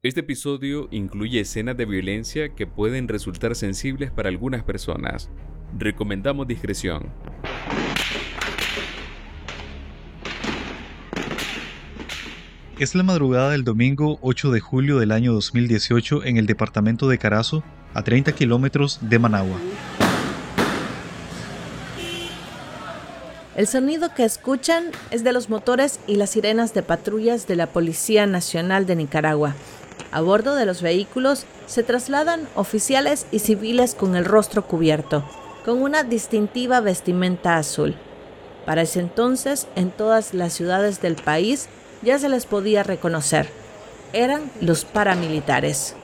[0.00, 5.28] Este episodio incluye escenas de violencia que pueden resultar sensibles para algunas personas.
[5.76, 7.12] Recomendamos discreción.
[12.78, 17.18] Es la madrugada del domingo 8 de julio del año 2018 en el departamento de
[17.18, 19.58] Carazo, a 30 kilómetros de Managua.
[23.56, 27.66] El sonido que escuchan es de los motores y las sirenas de patrullas de la
[27.66, 29.56] Policía Nacional de Nicaragua.
[30.10, 35.22] A bordo de los vehículos se trasladan oficiales y civiles con el rostro cubierto,
[35.64, 37.94] con una distintiva vestimenta azul.
[38.64, 41.68] Para ese entonces, en todas las ciudades del país
[42.02, 43.50] ya se les podía reconocer.
[44.14, 45.94] Eran los paramilitares.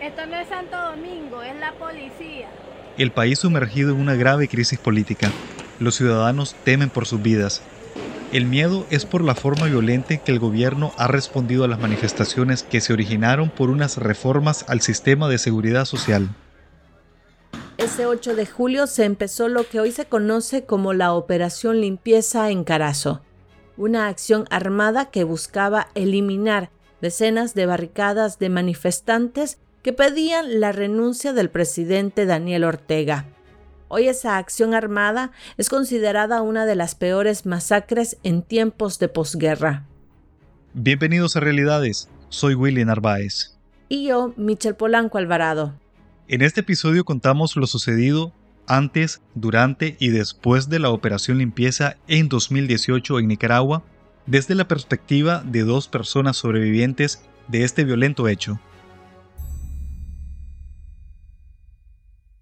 [0.00, 2.48] Esto no es Santo Domingo, es la policía.
[2.98, 5.30] El país sumergido en una grave crisis política.
[5.80, 7.62] Los ciudadanos temen por sus vidas.
[8.32, 12.62] El miedo es por la forma violenta que el gobierno ha respondido a las manifestaciones
[12.62, 16.28] que se originaron por unas reformas al sistema de seguridad social.
[17.76, 22.50] Ese 8 de julio se empezó lo que hoy se conoce como la Operación Limpieza
[22.50, 23.20] en Carazo,
[23.76, 31.32] una acción armada que buscaba eliminar decenas de barricadas de manifestantes que pedían la renuncia
[31.32, 33.26] del presidente Daniel Ortega.
[33.92, 39.84] Hoy esa acción armada es considerada una de las peores masacres en tiempos de posguerra.
[40.74, 43.58] Bienvenidos a Realidades, soy Willy Narváez.
[43.88, 45.74] Y yo, Michel Polanco Alvarado.
[46.28, 48.32] En este episodio contamos lo sucedido
[48.68, 53.82] antes, durante y después de la operación limpieza en 2018 en Nicaragua,
[54.24, 58.60] desde la perspectiva de dos personas sobrevivientes de este violento hecho.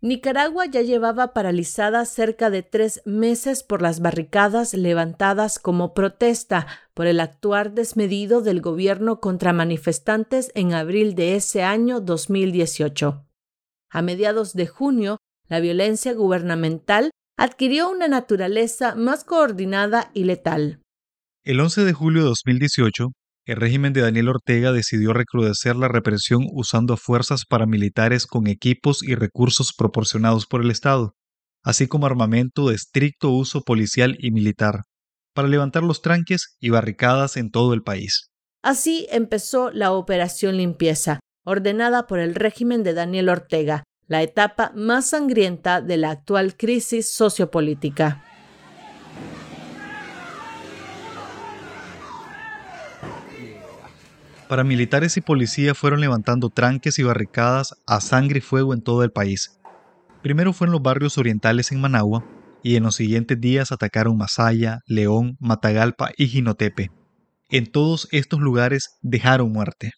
[0.00, 7.08] Nicaragua ya llevaba paralizada cerca de tres meses por las barricadas levantadas como protesta por
[7.08, 13.26] el actuar desmedido del gobierno contra manifestantes en abril de ese año 2018.
[13.90, 15.18] A mediados de junio,
[15.48, 20.80] la violencia gubernamental adquirió una naturaleza más coordinada y letal.
[21.42, 23.08] El 11 de julio de 2018,
[23.48, 29.14] el régimen de Daniel Ortega decidió recrudecer la represión usando fuerzas paramilitares con equipos y
[29.14, 31.14] recursos proporcionados por el Estado,
[31.64, 34.82] así como armamento de estricto uso policial y militar,
[35.34, 38.28] para levantar los tranques y barricadas en todo el país.
[38.62, 45.08] Así empezó la Operación Limpieza, ordenada por el régimen de Daniel Ortega, la etapa más
[45.08, 48.22] sangrienta de la actual crisis sociopolítica.
[54.48, 59.12] Paramilitares y policía fueron levantando tranques y barricadas a sangre y fuego en todo el
[59.12, 59.60] país.
[60.22, 62.24] Primero fue en los barrios orientales en Managua
[62.62, 66.90] y en los siguientes días atacaron Masaya, León, Matagalpa y Jinotepe.
[67.50, 69.92] En todos estos lugares dejaron muerte.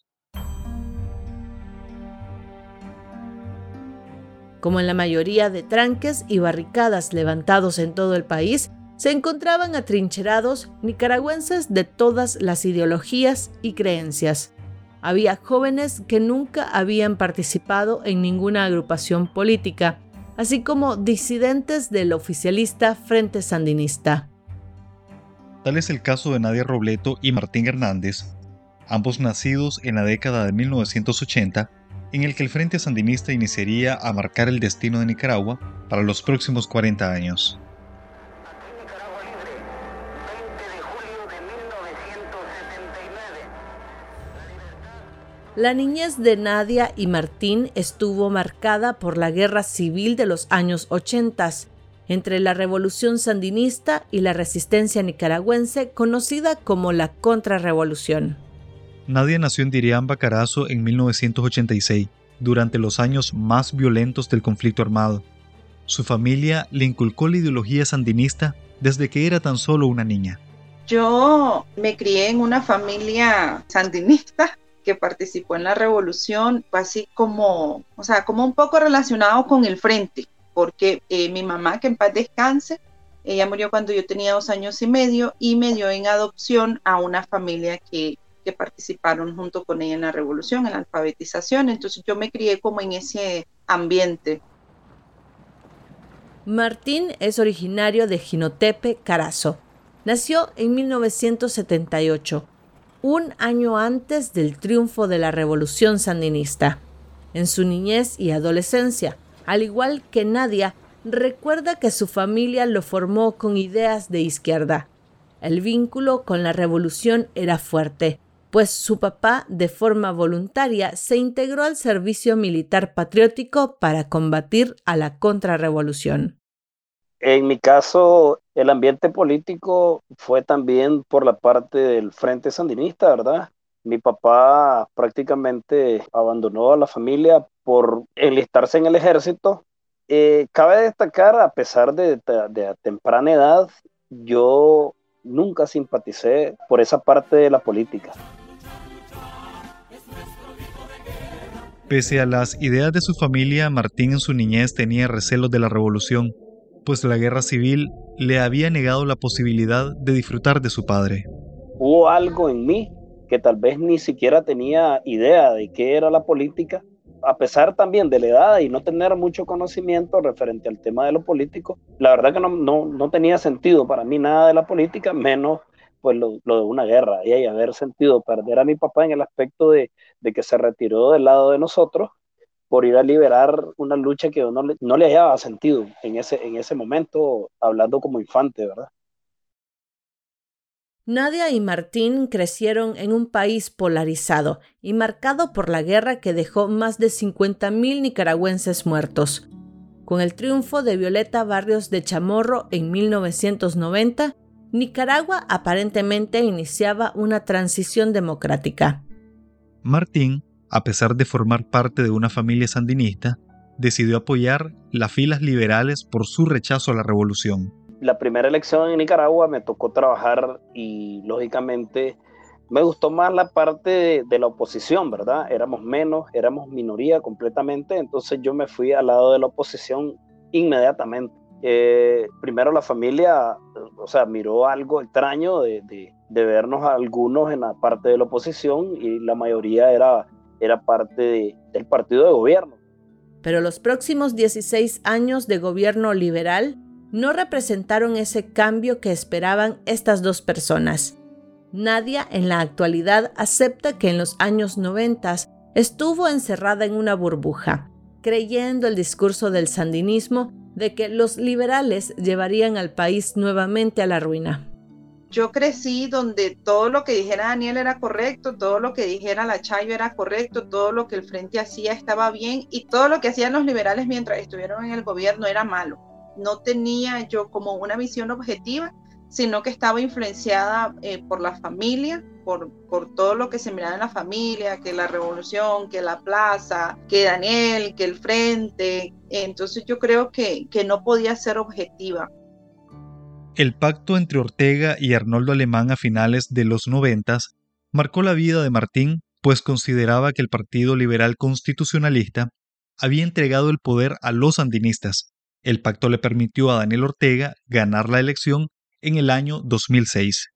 [4.59, 8.69] Como en la mayoría de tranques y barricadas levantados en todo el país,
[9.01, 14.53] se encontraban atrincherados nicaragüenses de todas las ideologías y creencias.
[15.01, 19.97] Había jóvenes que nunca habían participado en ninguna agrupación política,
[20.37, 24.29] así como disidentes del oficialista Frente Sandinista.
[25.63, 28.35] Tal es el caso de Nadia Robleto y Martín Hernández,
[28.87, 31.71] ambos nacidos en la década de 1980,
[32.11, 36.21] en el que el Frente Sandinista iniciaría a marcar el destino de Nicaragua para los
[36.21, 37.59] próximos 40 años.
[45.61, 50.87] La niñez de Nadia y Martín estuvo marcada por la guerra civil de los años
[50.89, 51.51] 80
[52.07, 58.37] entre la revolución sandinista y la resistencia nicaragüense conocida como la contrarrevolución.
[59.05, 62.07] Nadia nació en Diriamba, Carazo en 1986,
[62.39, 65.23] durante los años más violentos del conflicto armado.
[65.85, 70.39] Su familia le inculcó la ideología sandinista desde que era tan solo una niña.
[70.87, 77.83] Yo me crié en una familia sandinista que participó en la revolución, fue así como,
[77.95, 81.97] o sea, como un poco relacionado con el frente, porque eh, mi mamá, que en
[81.97, 82.79] paz descanse,
[83.23, 86.99] ella murió cuando yo tenía dos años y medio y me dio en adopción a
[86.99, 92.03] una familia que, que participaron junto con ella en la revolución, en la alfabetización, entonces
[92.05, 94.41] yo me crié como en ese ambiente.
[96.45, 99.59] Martín es originario de Jinotepe, Carazo.
[100.03, 102.47] Nació en 1978
[103.03, 106.79] un año antes del triunfo de la revolución sandinista.
[107.33, 113.33] En su niñez y adolescencia, al igual que Nadia, recuerda que su familia lo formó
[113.37, 114.87] con ideas de izquierda.
[115.41, 118.19] El vínculo con la revolución era fuerte.
[118.51, 124.97] pues su papá de forma voluntaria se integró al servicio militar patriótico para combatir a
[124.97, 126.40] la contrarrevolución.
[127.23, 133.49] En mi caso, el ambiente político fue también por la parte del Frente Sandinista, ¿verdad?
[133.83, 139.63] Mi papá prácticamente abandonó a la familia por enlistarse en el ejército.
[140.07, 142.19] Eh, cabe destacar, a pesar de,
[142.49, 143.69] de temprana edad,
[144.09, 148.13] yo nunca simpaticé por esa parte de la política.
[151.87, 155.69] Pese a las ideas de su familia, Martín en su niñez tenía recelos de la
[155.69, 156.31] revolución,
[156.91, 161.23] pues la guerra civil le había negado la posibilidad de disfrutar de su padre.
[161.79, 162.91] Hubo algo en mí
[163.29, 166.83] que tal vez ni siquiera tenía idea de qué era la política,
[167.23, 171.13] a pesar también de la edad y no tener mucho conocimiento referente al tema de
[171.13, 174.67] lo político, la verdad que no, no, no tenía sentido para mí nada de la
[174.67, 175.61] política, menos
[176.01, 179.71] pues lo, de una guerra y haber sentido perder a mi papá en el aspecto
[179.71, 179.91] de,
[180.35, 182.09] que se retiró del lado de nosotros
[182.71, 186.41] por ir a liberar una lucha que no le, no le hallaba sentido en ese,
[186.41, 188.87] en ese momento, hablando como infante, ¿verdad?
[191.05, 196.69] Nadia y Martín crecieron en un país polarizado y marcado por la guerra que dejó
[196.69, 199.49] más de 50.000 nicaragüenses muertos.
[200.05, 204.37] Con el triunfo de Violeta Barrios de Chamorro en 1990,
[204.71, 209.03] Nicaragua aparentemente iniciaba una transición democrática.
[209.83, 213.37] Martín, a pesar de formar parte de una familia sandinista,
[213.77, 217.73] decidió apoyar las filas liberales por su rechazo a la revolución.
[217.99, 222.17] La primera elección en Nicaragua me tocó trabajar y lógicamente
[222.71, 225.51] me gustó más la parte de, la oposición, ¿verdad?
[225.51, 230.15] Éramos menos, éramos minoría completamente, entonces yo me fui al lado de la oposición
[230.53, 231.35] inmediatamente.
[231.63, 233.57] Eh, primero la familia,
[233.97, 235.83] o sea, miró algo extraño de,
[236.29, 240.25] de, vernos algunos en la parte de la oposición y la mayoría era,
[240.61, 242.75] era parte del partido de gobierno.
[243.41, 246.77] Pero los próximos 16 años de gobierno liberal
[247.11, 251.17] no representaron ese cambio que esperaban estas dos personas.
[251.73, 255.35] Nadia en la actualidad acepta que en los años 90
[255.75, 257.89] estuvo encerrada en una burbuja,
[258.21, 264.19] creyendo el discurso del sandinismo de que los liberales llevarían al país nuevamente a la
[264.19, 264.70] ruina.
[265.31, 269.61] Yo crecí donde todo lo que dijera Daniel era correcto, todo lo que dijera la
[269.61, 273.29] Chayo era correcto, todo lo que el Frente hacía estaba bien y todo lo que
[273.29, 275.97] hacían los liberales mientras estuvieron en el gobierno era malo.
[276.35, 278.93] No tenía yo como una visión objetiva,
[279.29, 282.69] sino que estaba influenciada eh, por la familia, por,
[283.15, 287.23] todo lo que se miraba en la familia, que la revolución, que la plaza, que
[287.23, 289.13] Daniel, que el frente.
[289.29, 292.29] Entonces yo creo que no podía ser objetiva.
[293.61, 297.53] El pacto entre Ortega y Arnoldo Alemán a finales de los noventas
[297.91, 302.49] marcó la vida de Martín, pues consideraba que el Partido Liberal Constitucionalista
[302.99, 305.31] había entregado el poder a los sandinistas.
[305.61, 308.65] El pacto le permitió a Daniel Ortega ganar la elección
[308.99, 310.47] en el año 2006.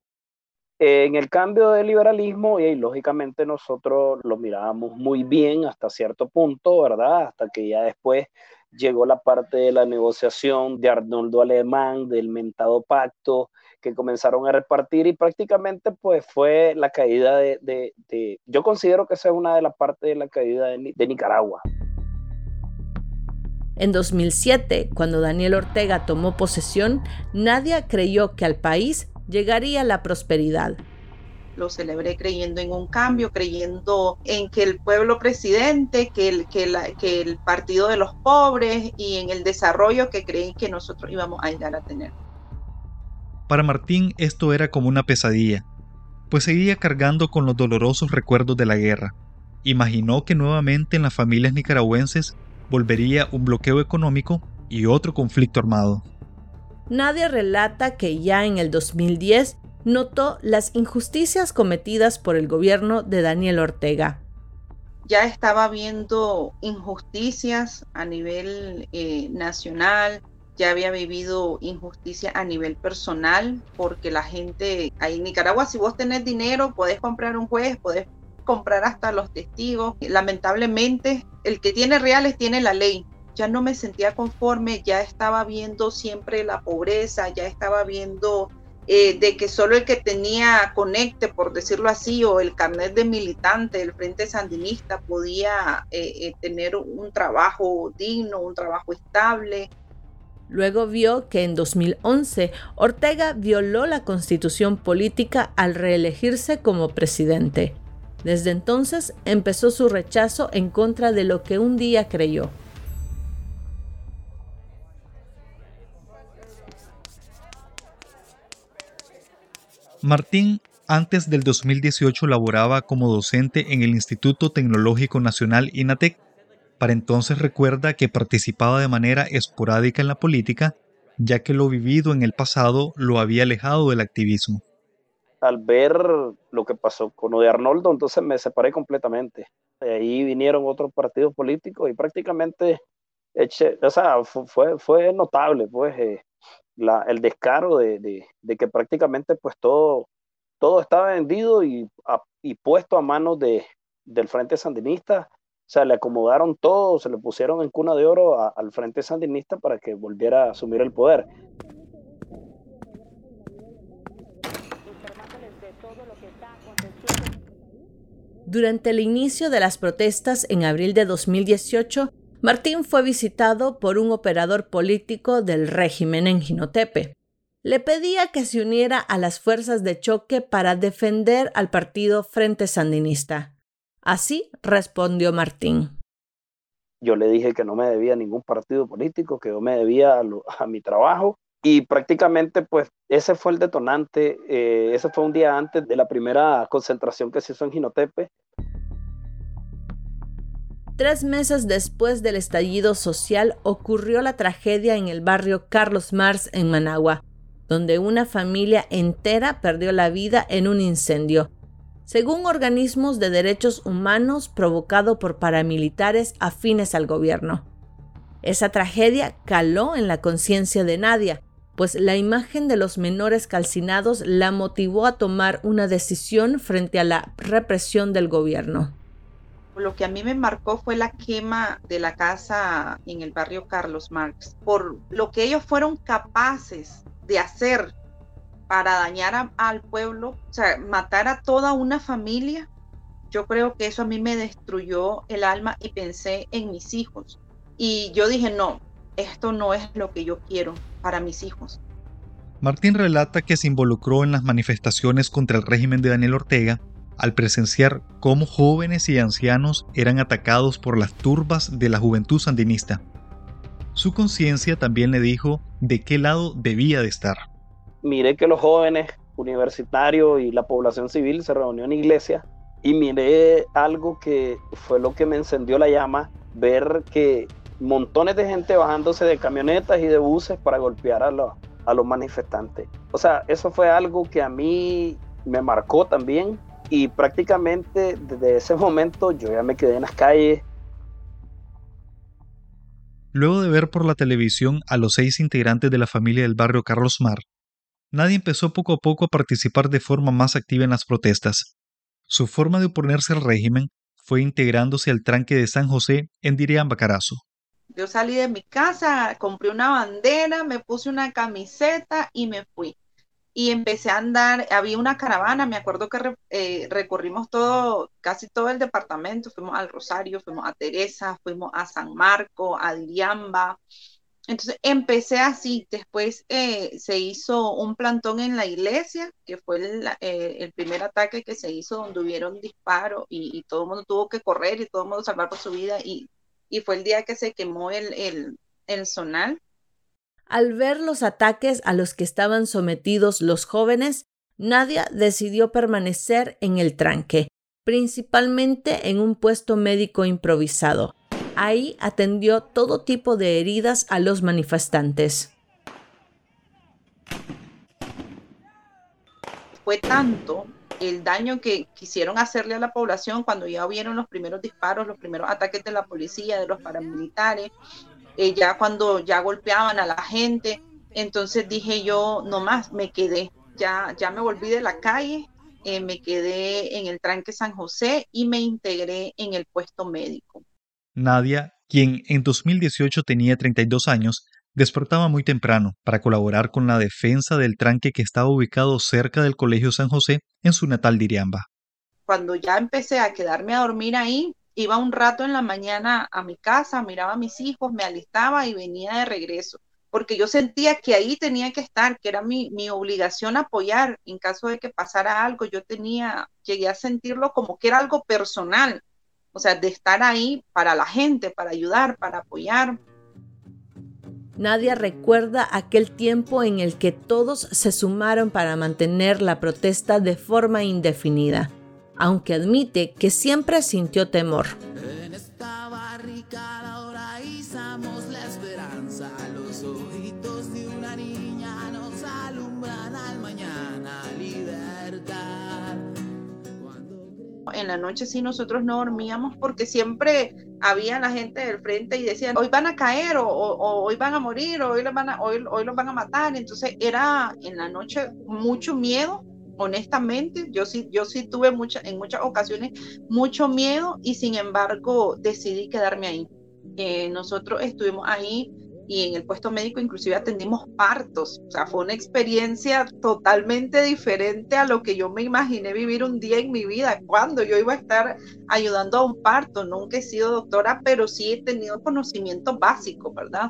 [0.79, 6.81] En el cambio de liberalismo, y lógicamente nosotros lo mirábamos muy bien hasta cierto punto,
[6.81, 7.27] ¿verdad?
[7.27, 8.25] Hasta que ya después
[8.71, 13.49] llegó la parte de la negociación de Arnoldo Alemán, del mentado pacto,
[13.81, 17.99] que comenzaron a repartir y prácticamente pues fue la caída de,
[18.45, 21.61] yo considero que esa es una de las partes de la caída de, de Nicaragua.
[23.77, 27.03] En 2007, cuando Daniel Ortega tomó posesión,
[27.33, 30.77] nadie creyó que al país llegaría la prosperidad.
[31.55, 36.95] Lo celebré creyendo en un cambio, creyendo en que el pueblo presidente, que el, que,
[36.99, 41.39] que el partido de los pobres y en el desarrollo que creí que nosotros íbamos
[41.43, 42.11] a llegar a tener.
[43.47, 45.63] Para Martín esto era como una pesadilla,
[46.29, 49.13] pues seguía cargando con los dolorosos recuerdos de la guerra.
[49.63, 52.35] Imaginó que nuevamente en las familias nicaragüenses
[52.69, 56.03] volvería un bloqueo económico y otro conflicto armado.
[56.89, 63.21] Nadie relata que ya en el 2010 notó las injusticias cometidas por el gobierno de
[63.21, 64.19] Daniel Ortega.
[65.07, 70.21] Ya estaba viendo injusticias a nivel eh, nacional,
[70.57, 75.95] ya había vivido injusticia a nivel personal, porque la gente ahí en Nicaragua, si vos
[75.95, 78.07] tenés dinero, podés comprar un juez, podés
[78.43, 79.95] comprar hasta los testigos.
[80.01, 85.43] Lamentablemente, el que tiene reales tiene la ley ya no me sentía conforme, ya estaba
[85.43, 88.49] viendo siempre la pobreza, ya estaba viendo
[88.87, 93.03] eh, de que solo el que tenía conecte, por decirlo así, o el carnet de
[93.03, 99.71] militante del Frente Sandinista podía eh, eh, tener un trabajo digno, un trabajo estable.
[100.49, 107.73] Luego vio que en 2011 Ortega violó la constitución política al reelegirse como presidente.
[108.23, 112.51] Desde entonces empezó su rechazo en contra de lo que un día creyó.
[120.05, 126.19] Martín antes del 2018 laboraba como docente en el Instituto Tecnológico Nacional INATEC.
[126.77, 130.75] Para entonces recuerda que participaba de manera esporádica en la política,
[131.17, 134.61] ya que lo vivido en el pasado lo había alejado del activismo.
[135.41, 135.97] Al ver
[136.51, 139.47] lo que pasó con lo de Arnoldo, entonces me separé completamente.
[139.79, 142.79] De ahí vinieron otros partidos políticos y prácticamente,
[143.33, 146.24] o sea, fue, fue notable, pues, eh,
[146.75, 150.07] la, el descaro de, de, que prácticamente pues todo
[150.59, 151.89] todo estaba vendido y,
[152.41, 153.65] y puesto a manos de,
[154.05, 155.29] del Frente Sandinista.
[155.31, 159.57] O sea, le acomodaron todo, se le pusieron en cuna de oro al Frente Sandinista
[159.57, 161.27] para que volviera a asumir el poder.
[168.45, 172.11] Durante el inicio de las protestas en abril de 2018,
[172.45, 177.15] Martín fue visitado por un operador político del régimen en Jinotepe
[177.65, 182.67] le pedía que se uniera a las fuerzas de choque para defender al partido Frente
[182.67, 183.55] Sandinista.
[184.03, 185.97] Así respondió Martín.
[187.01, 190.21] Yo le dije que no me debía ningún partido político, que yo me debía
[190.59, 195.57] a, mi trabajo y prácticamente pues ese fue el detonante, eh, ese fue un día
[195.57, 198.29] antes de la primera concentración que se hizo en Ginotepe.
[200.97, 206.71] Tres meses después del estallido social ocurrió la tragedia en el barrio Carlos Mars en
[206.71, 207.21] Managua,
[207.67, 211.51] donde una familia entera perdió la vida en un incendio,
[212.05, 217.65] según organismos de derechos humanos provocado por paramilitares afines al gobierno.
[218.41, 221.41] Esa tragedia caló en la conciencia de Nadia,
[221.75, 227.03] pues la imagen de los menores calcinados la motivó a tomar una decisión frente a
[227.03, 228.93] la represión del gobierno.
[229.75, 233.67] Lo que a mí me marcó fue la quema de la casa en el barrio
[233.67, 237.93] Carlos Marx, por lo que ellos fueron capaces de hacer
[238.67, 242.69] para dañar al pueblo, o sea, matar a toda una familia,
[243.29, 247.39] yo creo que eso a mí me destruyó el alma y pensé en mis hijos.
[247.77, 248.79] Y yo dije, no,
[249.17, 251.81] esto no es lo que yo quiero para mis hijos.
[252.61, 256.79] Martín relata que se involucró en las manifestaciones contra el régimen de Daniel Ortega
[257.17, 263.01] al presenciar cómo jóvenes y ancianos eran atacados por las turbas de la juventud sandinista.
[263.93, 267.37] Su conciencia también le dijo de qué lado debía de estar.
[268.01, 272.45] Miré que los jóvenes universitarios y la población civil se reunió en iglesia
[272.83, 277.47] y miré algo que fue lo que me encendió la llama, ver que
[277.79, 281.53] montones de gente bajándose de camionetas y de buses para golpear a los,
[281.85, 282.87] a los manifestantes.
[283.11, 288.75] O sea, eso fue algo que a mí me marcó también y prácticamente desde ese
[288.75, 290.61] momento yo ya me quedé en las calles,
[293.35, 296.83] Luego de ver por la televisión a los seis integrantes de la familia del barrio
[296.83, 297.39] Carlos Mar,
[298.09, 301.75] nadie empezó poco a poco a participar de forma más activa en las protestas.
[302.27, 306.87] Su forma de oponerse al régimen fue integrándose al tranque de San José en Dirián
[306.87, 307.35] Bacarazo.
[307.89, 312.95] Yo salí de mi casa, compré una bandera, me puse una camiseta y me fui
[313.57, 318.69] y empecé a andar, había una caravana, me acuerdo que eh, recorrimos todo, casi todo
[318.69, 323.79] el departamento, fuimos al Rosario, fuimos a Teresa, fuimos a San Marco, a Diriamba.
[324.47, 330.09] Entonces empecé así, después eh, se hizo un plantón en la iglesia, que fue el,
[330.19, 334.41] eh, primer ataque que se hizo donde hubieron disparos y, todo el mundo tuvo que
[334.41, 336.29] correr y todo el mundo salvar por su vida y,
[336.69, 339.61] y fue el día que se quemó el, el, el zonal
[340.47, 344.25] al ver los ataques a los que estaban sometidos los jóvenes,
[344.57, 347.47] Nadia decidió permanecer en el tranque,
[347.83, 351.15] principalmente en un puesto médico improvisado.
[351.55, 355.51] Ahí atendió todo tipo de heridas a los manifestantes.
[359.83, 360.65] Fue tanto
[360.99, 365.17] el daño que quisieron hacerle a la población cuando ya vieron los primeros disparos, los
[365.17, 367.71] primeros ataques de la policía, de los paramilitares,
[368.37, 370.81] eh, ya cuando ya golpeaban a la gente.
[371.11, 375.47] Entonces dije yo, no más, me quedé, ya, ya me volví de la calle,
[375.85, 380.63] eh, me quedé en el tranque San José y me integré en el puesto médico.
[381.13, 387.57] Nadia, quien en 2018 tenía 32 años, despertaba muy temprano para colaborar con la defensa
[387.57, 391.65] del tranque que estaba ubicado cerca del Colegio San José en su natal Diriamba.
[392.25, 396.43] Cuando ya empecé a quedarme a dormir ahí, iba un rato en la mañana a
[396.43, 399.79] mi casa, miraba a mis hijos, me alistaba y venía de regreso,
[400.09, 404.37] porque yo sentía que ahí tenía que estar, que era mi, mi obligación apoyar en
[404.37, 405.65] caso de que pasara algo.
[405.65, 409.01] Yo tenía, llegué a sentirlo como que era algo personal,
[409.53, 412.99] o sea, de estar ahí para la gente, para ayudar, para apoyar.
[414.57, 420.37] Nadia recuerda aquel tiempo en el que todos se sumaron para mantener la protesta de
[420.37, 421.69] forma indefinida,
[422.17, 424.67] aunque admite que siempre sintió temor.
[437.75, 442.23] en la noche sí nosotros no dormíamos porque siempre había la gente del frente y
[442.23, 445.41] decían, hoy van a caer o, hoy van a morir o hoy los van a,
[445.41, 446.55] hoy, hoy los van a matar.
[446.55, 449.43] Entonces era en la noche mucho miedo,
[449.77, 450.67] honestamente.
[450.71, 452.91] Yo sí, yo sí tuve mucha, en muchas ocasiones
[453.29, 456.47] mucho miedo y sin embargo decidí quedarme ahí.
[456.97, 458.71] Eh, nosotros estuvimos ahí
[459.07, 461.61] y en el puesto médico inclusive atendimos partos.
[461.67, 466.39] O sea, fue una experiencia totalmente diferente a lo que yo me imaginé vivir un
[466.39, 469.85] día en mi vida, cuando yo iba a estar ayudando a un parto.
[469.85, 473.69] Nunca he sido doctora, pero sí he tenido conocimiento básico, ¿verdad?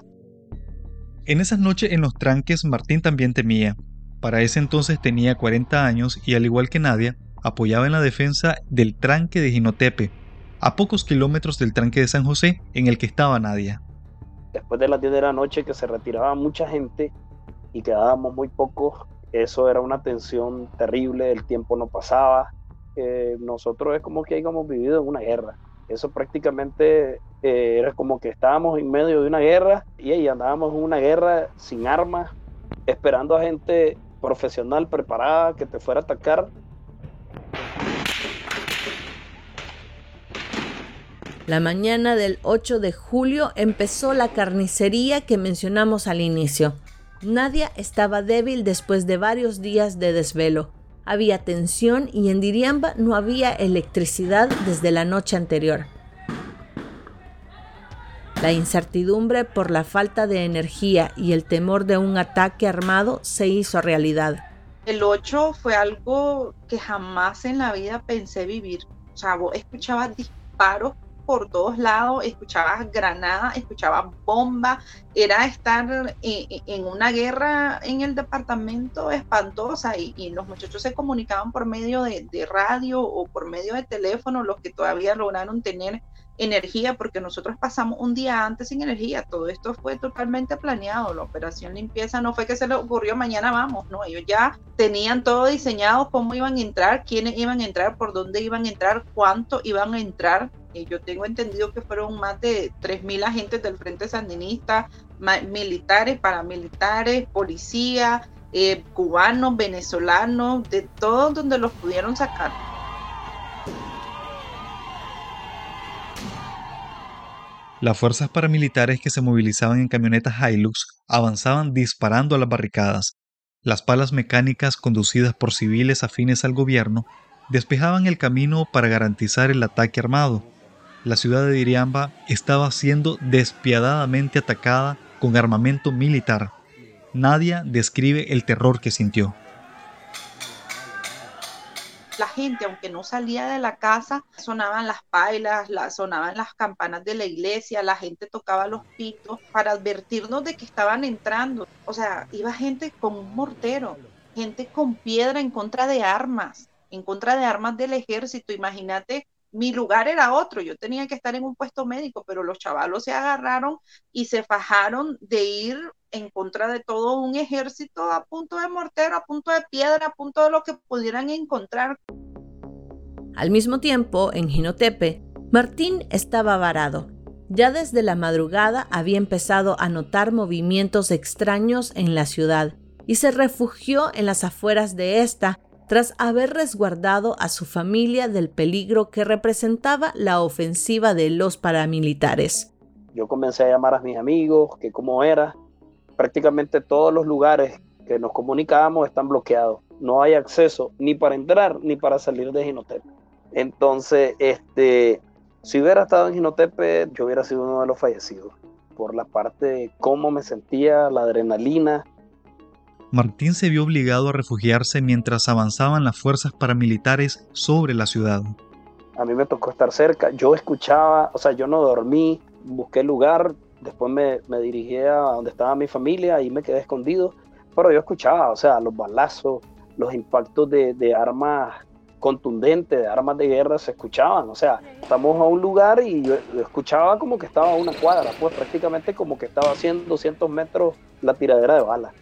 [1.26, 3.76] En esas noches en los tranques Martín también temía.
[4.26, 8.56] Para ese entonces tenía 40 años y al igual que Nadia, apoyaba en la defensa
[8.72, 10.10] del tranque de Ginotepe,
[10.60, 13.84] a pocos kilómetros del tranque de San José en el que estaba Nadia
[14.52, 17.12] después de las 10 de la noche que se retiraba mucha gente
[17.72, 22.50] y quedábamos muy pocos, eso era una tensión terrible, el tiempo no pasaba.
[22.96, 25.56] Eh, nosotros es como que hayamos vivido en una guerra.
[25.88, 30.74] Eso prácticamente eh, era como que estábamos en medio de una guerra y ahí andábamos
[30.74, 32.32] en una guerra sin armas,
[32.88, 36.50] esperando a gente profesional preparada que te fuera a atacar
[41.48, 46.74] La mañana del 8 de julio empezó la carnicería que mencionamos al inicio.
[47.22, 50.72] Nadia estaba débil después de varios días de desvelo.
[51.06, 55.86] Había tensión y en Diriamba no había electricidad desde la noche anterior.
[58.42, 63.48] La incertidumbre por la falta de energía y el temor de un ataque armado se
[63.48, 64.44] hizo realidad.
[64.86, 68.82] El 8 fue algo que jamás en la vida pensé vivir.
[69.14, 70.94] O sea, escuchaba disparos
[71.26, 74.84] por todos lados, escuchabas granadas, escuchabas bombas,
[75.16, 81.66] era estar en, una guerra en el departamento espantosa y, los muchachos se comunicaban por
[81.66, 86.04] medio de, radio o por medio de teléfono, los que todavía lograron tener
[86.38, 91.24] energía, porque nosotros pasamos un día antes sin energía, todo esto fue totalmente planeado, la
[91.24, 95.46] operación limpieza no fue que se les ocurrió mañana vamos, no, ellos ya tenían todo
[95.46, 99.62] diseñado, cómo iban a entrar, quiénes iban a entrar, por dónde iban a entrar, cuánto
[99.64, 100.50] iban a entrar,
[100.84, 104.90] yo tengo entendido que fueron más de 3.000 agentes del Frente Sandinista,
[105.48, 112.75] militares, paramilitares, policía, eh, cubanos, venezolanos, de todos donde los pudieron sacar.
[117.86, 123.16] Las fuerzas paramilitares que se movilizaban en camionetas Hilux avanzaban disparando a las barricadas.
[123.62, 127.06] Las palas mecánicas conducidas por civiles afines al gobierno
[127.50, 130.44] despejaban el camino para garantizar el ataque armado
[131.06, 136.52] la ciudad de Diriamba estaba siendo despiadadamente atacada con armamento militar.
[137.14, 139.36] Nadia describe el terror que sintió.
[142.18, 147.16] La gente, aunque no salía de la casa, sonaban las pailas, sonaban las campanas de
[147.16, 151.68] la iglesia, la gente tocaba los pitos para advertirnos de que estaban entrando.
[151.84, 153.98] O sea, iba gente con un mortero,
[154.34, 158.54] gente con piedra en contra de armas, en contra de armas del ejército.
[158.54, 162.60] Imagínate mi lugar era otro, yo tenía que estar en un puesto médico, pero los
[162.60, 163.78] chavalos se agarraron
[164.12, 165.80] y se fajaron de ir
[166.12, 170.12] en contra de todo un ejército a punto de mortero, a punto de piedra, a
[170.12, 171.98] punto de lo que pudieran encontrar.
[173.36, 177.08] Al mismo tiempo, en Ginotepe, Martín estaba varado.
[177.48, 182.76] Ya desde la madrugada había empezado a notar movimientos extraños en la ciudad
[183.08, 188.50] y se refugió en las afueras de esta tras haber resguardado a su familia del
[188.50, 192.74] peligro que representaba la ofensiva de los paramilitares.
[193.14, 195.56] Yo comencé a llamar a mis amigos, que cómo era.
[196.16, 199.80] Prácticamente todos los lugares que nos comunicábamos están bloqueados.
[200.00, 203.08] No hay acceso ni para entrar ni para salir de Ginotepe.
[203.54, 205.22] Entonces, este,
[205.62, 208.54] si hubiera estado en Ginotepe, yo hubiera sido uno de los fallecidos.
[208.96, 212.06] Por la parte de cómo me sentía, la adrenalina,
[213.16, 218.42] Martín se vio obligado a refugiarse mientras avanzaban las fuerzas paramilitares sobre la ciudad.
[219.18, 223.56] A mí me tocó estar cerca, yo escuchaba, o sea, yo no dormí, busqué lugar,
[223.86, 227.34] Después me, me dirigí a donde estaba mi familia, y me quedé escondido,
[227.76, 229.62] pero yo escuchaba, o sea, los balazos,
[229.98, 231.76] los impactos de, de armas
[232.20, 236.36] contundentes, de armas de guerra se escuchaban, o sea, estamos a un lugar y yo,
[236.60, 240.96] escuchaba como que estaba a una cuadra, pues prácticamente como que estaba 100, 200 metros
[241.22, 242.14] la tiradera de balas.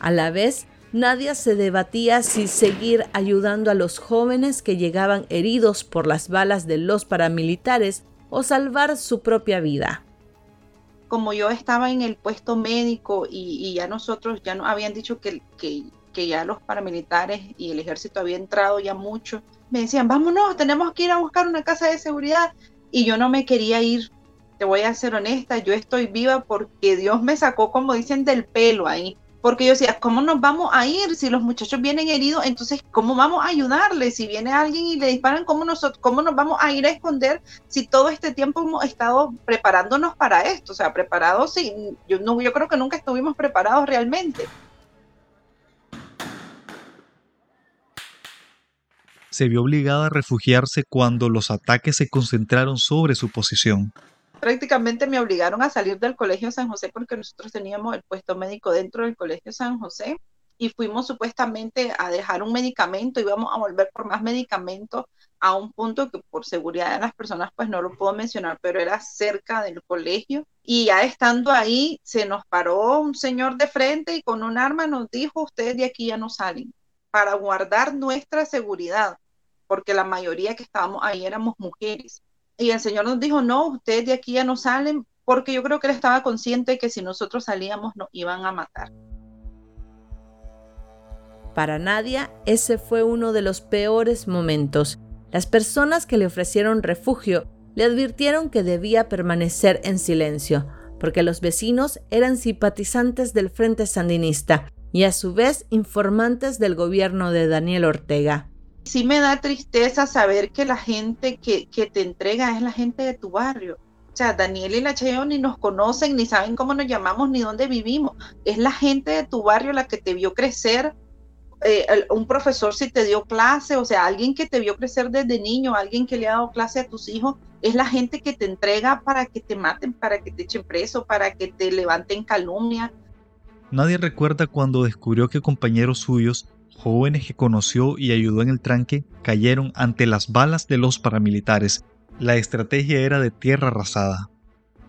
[0.00, 5.84] A la vez, Nadia se debatía si seguir ayudando a los jóvenes que llegaban heridos
[5.84, 10.02] por las balas de los paramilitares o salvar su propia vida.
[11.06, 15.42] Como yo estaba en el puesto médico y, ya nosotros ya nos habían dicho que,
[15.58, 20.92] que, ya los paramilitares y el ejército había entrado ya mucho, me decían, vámonos, tenemos
[20.92, 22.52] que ir a buscar una casa de seguridad.
[22.90, 24.10] Y yo no me quería ir,
[24.58, 28.44] te voy a ser honesta, yo estoy viva porque Dios me sacó, como dicen, del
[28.44, 32.44] pelo ahí porque yo decía, ¿cómo nos vamos a ir si los muchachos vienen heridos?
[32.44, 34.16] Entonces, ¿cómo vamos a ayudarles?
[34.16, 37.40] Si viene alguien y le disparan, ¿cómo, nosotros, ¿cómo nos vamos a ir a esconder
[37.68, 40.72] si todo este tiempo hemos estado preparándonos para esto?
[40.72, 41.74] O sea, preparados, sí,
[42.08, 44.46] yo, no, yo creo que nunca estuvimos preparados realmente.
[49.30, 53.92] Se vio obligada a refugiarse cuando los ataques se concentraron sobre su posición
[54.40, 58.70] prácticamente me obligaron a salir del Colegio San José porque nosotros teníamos el puesto médico
[58.72, 60.16] dentro del Colegio San José
[60.58, 65.06] y fuimos supuestamente a dejar un medicamento, íbamos a volver por más medicamentos
[65.40, 68.78] a un punto que por seguridad de las personas pues no lo puedo mencionar, pero
[68.78, 70.46] era cerca del colegio.
[70.62, 74.86] Y ya estando ahí se nos paró un señor de frente y con un arma
[74.86, 76.74] nos dijo, ustedes de aquí ya no salen,
[77.10, 79.16] para guardar nuestra seguridad,
[79.66, 82.22] porque la mayoría que estábamos ahí éramos mujeres
[82.60, 85.80] y el Señor nos dijo, no, ustedes de aquí ya no salen, porque yo creo
[85.80, 88.92] que él estaba consciente que si nosotros salíamos nos iban a matar.
[91.54, 94.98] Para Nadia, ese fue uno de los peores momentos.
[95.32, 100.68] Las personas que le ofrecieron refugio le advirtieron que debía permanecer en silencio,
[100.98, 107.32] porque los vecinos eran simpatizantes del Frente Sandinista y a su vez informantes del gobierno
[107.32, 108.49] de Daniel Ortega
[108.90, 113.14] sí me da tristeza saber que la gente que, te entrega es la gente de
[113.14, 113.78] tu barrio.
[114.12, 117.40] O sea, Daniel y la Cheo ni nos conocen, ni saben cómo nos llamamos, ni
[117.40, 118.16] dónde vivimos.
[118.44, 120.92] Es la gente de tu barrio la que te vio crecer.
[121.64, 125.38] Eh, un profesor si te dio clase, o sea, alguien que te vio crecer desde
[125.38, 128.46] niño, alguien que le ha dado clase a tus hijos, es la gente que te
[128.46, 132.92] entrega para que te maten, para que te echen preso, para que te levanten calumnia.
[133.70, 136.48] Nadie recuerda cuando descubrió que compañeros suyos
[136.80, 141.84] jóvenes que conoció y ayudó en el tranque cayeron ante las balas de los paramilitares.
[142.18, 144.30] La estrategia era de tierra arrasada.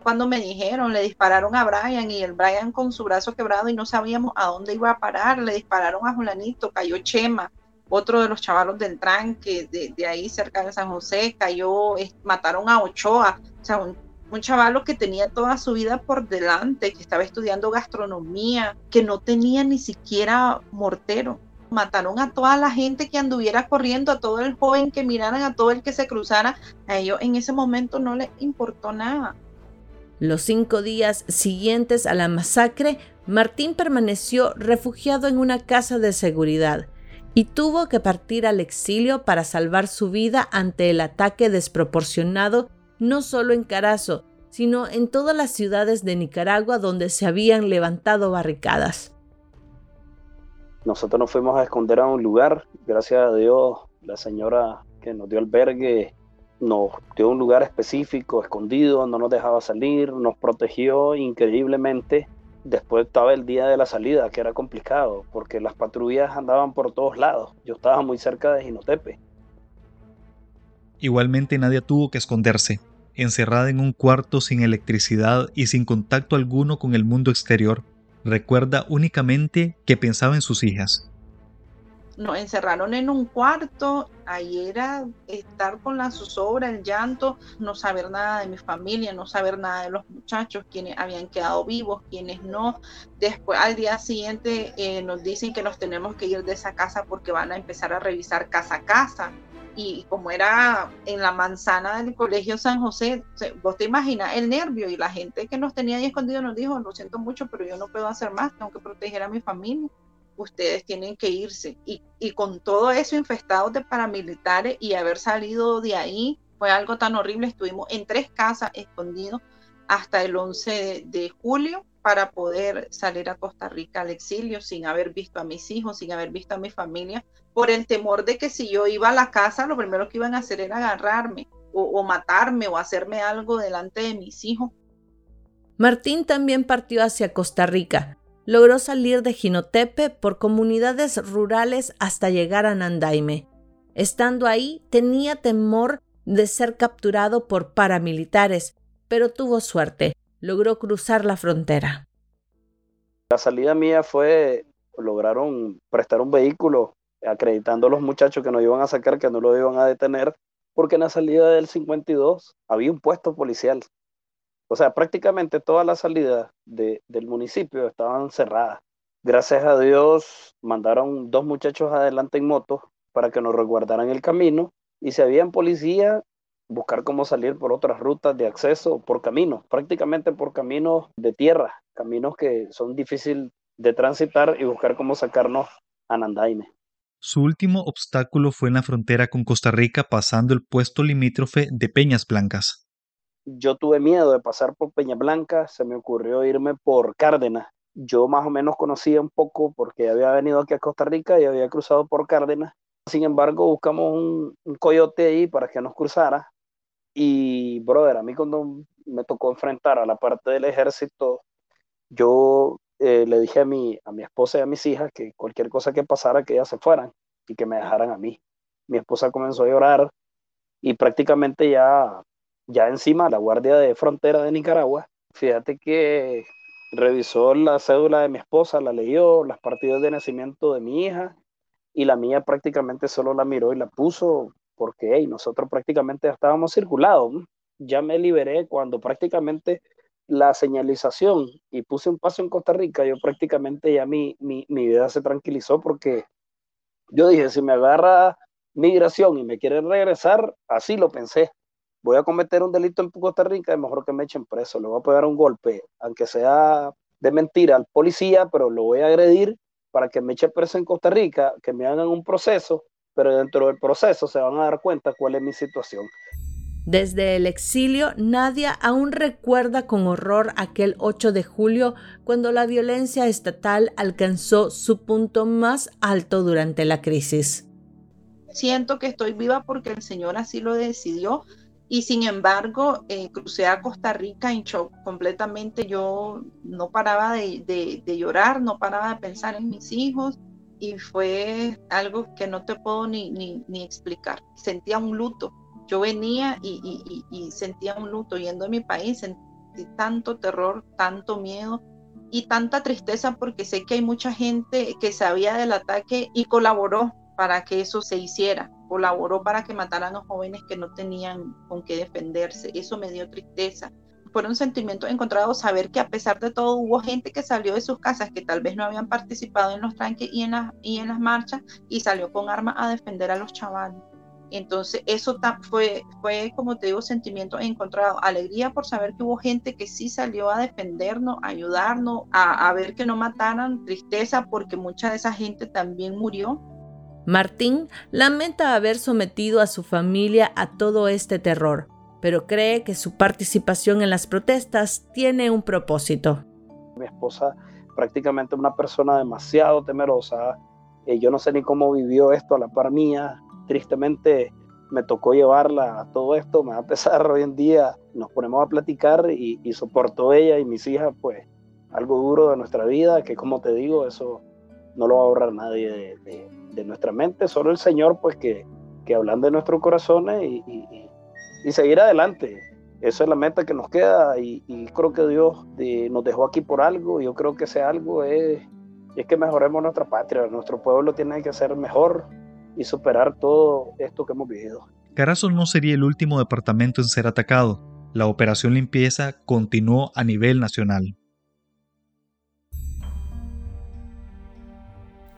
[0.01, 3.73] Cuando me dijeron, le dispararon a Brian y el Brian con su brazo quebrado y
[3.73, 7.51] no sabíamos a dónde iba a parar, le dispararon a Julanito, cayó Chema,
[7.89, 12.81] otro de los chavalos del tranque de, ahí cerca de San José, cayó, mataron a
[12.81, 13.97] Ochoa, o sea, un,
[14.31, 19.19] un chavalo que tenía toda su vida por delante, que estaba estudiando gastronomía, que no
[19.19, 21.39] tenía ni siquiera mortero
[21.71, 25.55] mataron a toda la gente que anduviera corriendo, a todo el joven que miraran, a
[25.55, 26.57] todo el que se cruzara.
[26.87, 29.35] A ellos en ese momento no les importó nada.
[30.19, 36.87] Los cinco días siguientes a la masacre, Martín permaneció refugiado en una casa de seguridad
[37.33, 43.21] y tuvo que partir al exilio para salvar su vida ante el ataque desproporcionado no
[43.21, 49.13] solo en Carazo, sino en todas las ciudades de Nicaragua donde se habían levantado barricadas.
[50.85, 55.29] Nosotros nos fuimos a esconder a un lugar, gracias a Dios, la señora que nos
[55.29, 56.13] dio albergue
[56.61, 62.27] nos dio un lugar específico, escondido, no nos dejaba salir, nos protegió increíblemente.
[62.63, 66.91] Después estaba el día de la salida, que era complicado, porque las patrullas andaban por
[66.91, 67.53] todos lados.
[67.65, 69.19] Yo estaba muy cerca de Jinotepe.
[70.99, 72.79] Igualmente nadie tuvo que esconderse.
[73.15, 77.81] Encerrada en un cuarto sin electricidad y sin contacto alguno con el mundo exterior,
[78.23, 81.07] recuerda únicamente que pensaba en sus hijas.
[82.17, 88.11] Nos encerraron en un cuarto, ahí era estar con la zozobra, el llanto, no saber
[88.11, 92.43] nada de mi familia, no saber nada de los muchachos, quienes habían quedado vivos, quienes
[92.43, 92.79] no.
[93.17, 97.05] Después, al día siguiente, eh, nos dicen que nos tenemos que ir de esa casa
[97.05, 99.31] porque van a empezar a revisar casa a casa
[99.75, 103.23] y como era en la manzana del colegio San José,
[103.61, 106.79] vos te imaginas el nervio y la gente que nos tenía ahí escondido nos dijo,
[106.79, 109.87] lo siento mucho, pero yo no puedo hacer más, tengo que proteger a mi familia,
[110.35, 111.77] ustedes tienen que irse.
[111.85, 116.97] Y, y con todo eso infestados de paramilitares y haber salido de ahí, fue algo
[116.97, 119.41] tan horrible, estuvimos en tres casas escondidos
[119.91, 125.09] hasta el 11 de julio para poder salir a Costa Rica al exilio sin haber
[125.11, 128.49] visto a mis hijos, sin haber visto a mi familia, por el temor de que
[128.49, 131.49] si yo iba a la casa, lo primero que iban a hacer era agarrarme.
[131.73, 134.71] o, matarme o hacerme algo delante de mis hijos.
[135.77, 138.17] Martín también partió hacia Costa Rica.
[138.45, 143.47] Logró salir de Jinotepe por comunidades rurales hasta llegar a Nandaime.
[143.93, 148.75] Estando ahí, tenía temor de ser capturado por paramilitares,
[149.11, 150.13] pero tuvo suerte.
[150.39, 152.07] Logró cruzar la frontera.
[153.29, 154.65] La salida mía fue,
[154.97, 159.41] lograron prestar un vehículo acreditando a los muchachos que nos iban a sacar, que no
[159.41, 160.33] lo iban a detener,
[160.73, 163.81] porque en la salida del 52 había un puesto policial.
[164.69, 168.79] O sea, prácticamente todas las salidas del municipio estaban cerradas.
[169.23, 174.71] Gracias a Dios mandaron dos muchachos adelante en moto para que nos resguardaran el camino
[175.01, 176.23] y si había policía,
[176.71, 181.81] buscar cómo salir por otras rutas de acceso, por caminos, prácticamente por caminos de tierra,
[181.93, 185.67] caminos que son difíciles de transitar y buscar cómo sacarnos
[186.07, 186.71] a Nandaime.
[187.19, 191.89] Su último obstáculo fue en la frontera con Costa Rica pasando el puesto limítrofe de
[191.89, 192.87] Peñas Blancas.
[193.45, 197.67] Yo tuve miedo de pasar por Peñas Blancas, se me ocurrió irme por Cárdenas.
[197.93, 201.45] Yo más o menos conocía un poco porque había venido aquí a Costa Rica y
[201.45, 202.73] había cruzado por Cárdenas.
[203.09, 206.50] Sin embargo, buscamos un, coyote ahí para que nos cruzara.
[207.13, 211.41] Y, brother, a mí cuando me tocó enfrentar a la parte del ejército,
[212.09, 215.69] yo eh, le dije a mi, a mi esposa y a mis hijas que cualquier
[215.69, 217.11] cosa que pasara, que ellas se fueran
[217.47, 218.39] y que me dejaran a mí.
[218.87, 220.09] Mi esposa comenzó a llorar
[220.81, 222.23] y prácticamente ya,
[222.67, 226.45] ya encima la Guardia de Frontera de Nicaragua, fíjate que
[226.91, 231.35] revisó la cédula de mi esposa, la leyó, las partidas de nacimiento de mi hija
[231.93, 237.33] y la mía prácticamente solo la miró y la puso porque nosotros prácticamente estábamos circulados.
[237.77, 239.83] Ya me liberé cuando prácticamente
[240.25, 244.87] la señalización y puse un paso en Costa Rica, yo prácticamente ya mi, mi, mi
[244.87, 246.25] vida se tranquilizó porque
[247.09, 248.35] yo dije, si me agarra
[248.73, 251.51] migración y me quiere regresar, así lo pensé.
[252.01, 254.79] Voy a cometer un delito en Costa Rica, es mejor que me echen preso.
[254.79, 256.89] Le voy a pegar un golpe, aunque sea
[257.19, 259.55] de mentira al policía, pero lo voy a agredir
[259.91, 263.67] para que me eche preso en Costa Rica, que me hagan un proceso, pero dentro
[263.67, 266.07] del proceso se van a dar cuenta cuál es mi situación.
[266.85, 271.93] Desde el exilio, Nadia aún recuerda con horror aquel 8 de julio
[272.23, 277.67] cuando la violencia estatal alcanzó su punto más alto durante la crisis.
[278.49, 281.45] Siento que estoy viva porque el Señor así lo decidió
[281.87, 285.85] y sin embargo eh, crucé a Costa Rica en shock completamente.
[285.85, 290.39] Yo no paraba de, llorar, no paraba de pensar en mis hijos
[290.81, 294.43] y fue algo que no te puedo ni, ni explicar.
[294.55, 295.53] Sentía un luto
[295.91, 301.83] yo venía y, sentía un luto yendo a mi país, sentí tanto terror, tanto miedo
[302.31, 307.13] y tanta tristeza porque sé que hay mucha gente que sabía del ataque y colaboró
[307.35, 311.83] para que eso se hiciera, colaboró para que mataran a jóvenes que no tenían con
[311.83, 312.71] qué defenderse.
[312.73, 313.91] Eso me dio tristeza.
[314.31, 317.99] Fueron sentimientos encontrados saber que a pesar de todo hubo gente que salió de sus
[317.99, 321.19] casas que tal vez no habían participado en los tranques y en, y en las
[321.19, 324.01] marchas y salió con armas a defender a los chavales.
[324.51, 328.21] Entonces, eso fue, fue, como te digo, sentimiento encontrado.
[328.21, 332.93] Alegría por saber que hubo gente que sí salió a defendernos, a ayudarnos, a, ver
[332.93, 333.85] que no mataran.
[333.85, 336.61] Tristeza porque mucha de esa gente también murió.
[337.25, 341.87] Martín lamenta haber sometido a su familia a todo este terror,
[342.21, 346.43] pero cree que su participación en las protestas tiene un propósito.
[346.95, 347.55] Mi esposa
[347.95, 350.57] prácticamente una persona demasiado temerosa.
[351.05, 354.51] Eh, yo no sé ni cómo vivió esto a la par mía tristemente
[354.89, 358.65] me tocó llevarla a todo esto, me va a pesar hoy en día, nos ponemos
[358.65, 359.71] a platicar y, y
[360.33, 361.47] ella y mis hijas, pues
[361.91, 364.41] algo duro de nuestra vida, que como te digo, eso
[364.95, 368.65] no lo va a ahorrar nadie de, nuestra mente, solo el Señor, pues que,
[369.05, 371.09] que hablan de nuestros corazones y,
[371.69, 372.59] seguir adelante.
[373.01, 374.61] Esa es la meta que nos queda y,
[374.93, 375.65] creo que Dios
[376.11, 377.21] nos dejó aquí por algo.
[377.21, 378.61] Y yo creo que ese algo es,
[379.15, 380.47] es que mejoremos nuestra patria.
[380.47, 382.25] Nuestro pueblo tiene que ser mejor,
[382.77, 384.87] y superar todo esto que hemos vivido.
[385.13, 387.81] Carazo no sería el último departamento en ser atacado.
[388.13, 391.17] La operación limpieza continuó a nivel nacional.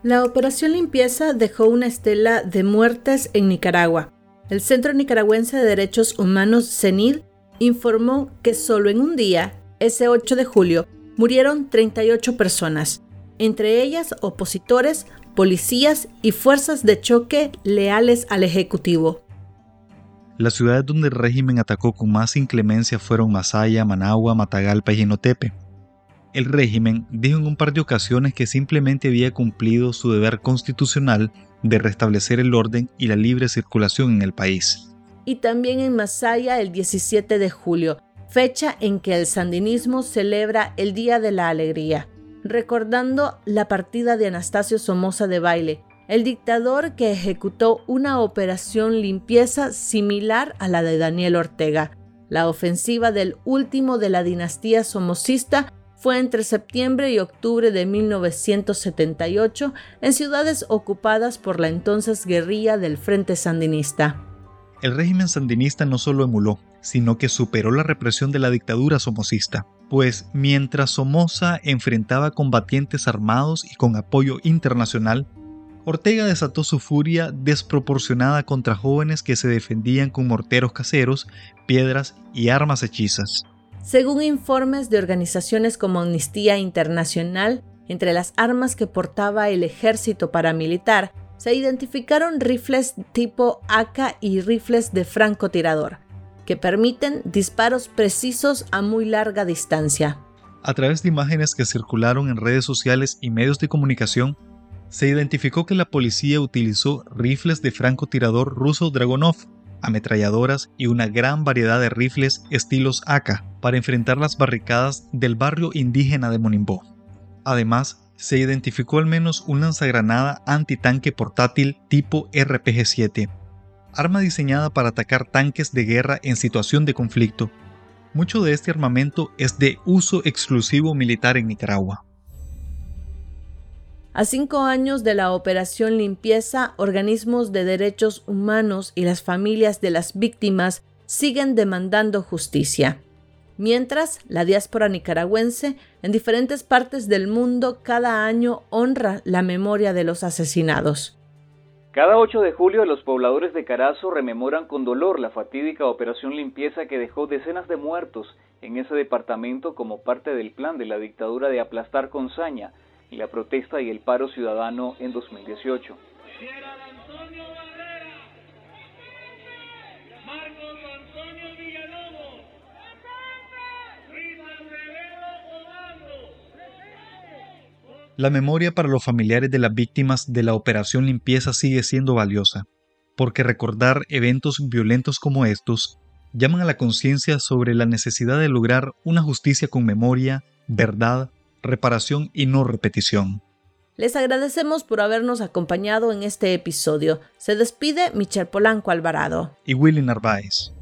[0.03, 4.11] La operación limpieza dejó una estela de muertes en Nicaragua.
[4.53, 7.21] El Centro Nicaragüense de Derechos Humanos, CENID,
[7.57, 10.87] informó que solo en un día, ese 8 de julio,
[11.17, 13.01] murieron 38 personas,
[13.39, 19.23] entre ellas opositores, policías y fuerzas de choque leales al Ejecutivo.
[20.37, 25.51] Las ciudades donde el régimen atacó con más inclemencia fueron Masaya, Managua, Matagalpa y Genotepe.
[26.33, 31.31] El régimen dijo en un par de ocasiones que simplemente había cumplido su deber constitucional
[31.61, 34.89] de restablecer el orden y la libre circulación en el país.
[35.25, 40.93] y también en Masaya el 17 de julio, fecha en que el sandinismo celebra el
[40.93, 42.09] Día de la Alegría,
[42.43, 49.71] recordando la partida de Anastasio Somoza de Baile, el dictador que ejecutó una operación limpieza
[49.71, 51.91] similar a la de Daniel Ortega.
[52.27, 55.71] La ofensiva del último de la dinastía somocista
[56.03, 62.97] fue entre septiembre y octubre de 1978 en ciudades ocupadas por la entonces guerrilla del
[62.97, 64.21] Frente Sandinista.
[64.81, 69.65] El régimen sandinista no solo emuló, sino que superó la represión de la dictadura somocista,
[69.89, 75.25] pues mientras Somoza enfrentaba combatientes armados y con apoyo internacional,
[75.85, 81.29] Ortega desató su furia desproporcionada contra jóvenes que se defendían con morteros caseros,
[81.65, 83.45] piedras y armas hechizas.
[83.83, 91.11] Según informes de organizaciones como Amnistía Internacional, entre las armas que portaba el ejército paramilitar
[91.35, 95.97] se identificaron rifles tipo AK y rifles de francotirador,
[96.45, 100.17] que permiten disparos precisos a muy larga distancia.
[100.63, 104.37] A través de imágenes que circularon en redes sociales y medios de comunicación,
[104.87, 109.35] se identificó que la policía utilizó rifles de francotirador ruso Dragonov,
[109.83, 115.69] ametralladoras y una gran variedad de rifles estilos AK para enfrentar las barricadas del barrio
[115.73, 116.81] indígena de Monimbó.
[117.45, 123.29] Además, se identificó al menos un lanzagranada antitanque portátil tipo RPG-7,
[123.93, 127.51] arma diseñada para atacar tanques de guerra en situación de conflicto.
[128.13, 132.05] Mucho de este armamento es de uso exclusivo militar en Nicaragua.
[134.15, 139.89] A cinco años de la operación limpieza, organismos de derechos humanos y las familias de
[139.89, 142.99] las víctimas siguen demandando justicia.
[143.57, 150.03] Mientras, la diáspora nicaragüense en diferentes partes del mundo cada año honra la memoria de
[150.03, 151.17] los asesinados.
[151.89, 156.85] Cada 8 de julio los pobladores de Carazo rememoran con dolor la fatídica operación limpieza
[156.85, 158.27] que dejó decenas de muertos
[158.61, 162.73] en ese departamento como parte del plan de la dictadura de aplastar con saña
[163.17, 165.97] la protesta y el paro ciudadano en 2018.
[178.15, 182.65] La memoria para los familiares de las víctimas de la operación limpieza sigue siendo valiosa,
[183.17, 185.97] porque recordar eventos violentos como estos
[186.31, 191.31] llaman a la conciencia sobre la necesidad de lograr una justicia con memoria, verdad
[191.63, 193.41] reparación y no repetición.
[193.95, 197.21] Les agradecemos por habernos acompañado en este episodio.
[197.37, 200.72] Se despide Michel Polanco Alvarado y Willy Narváez.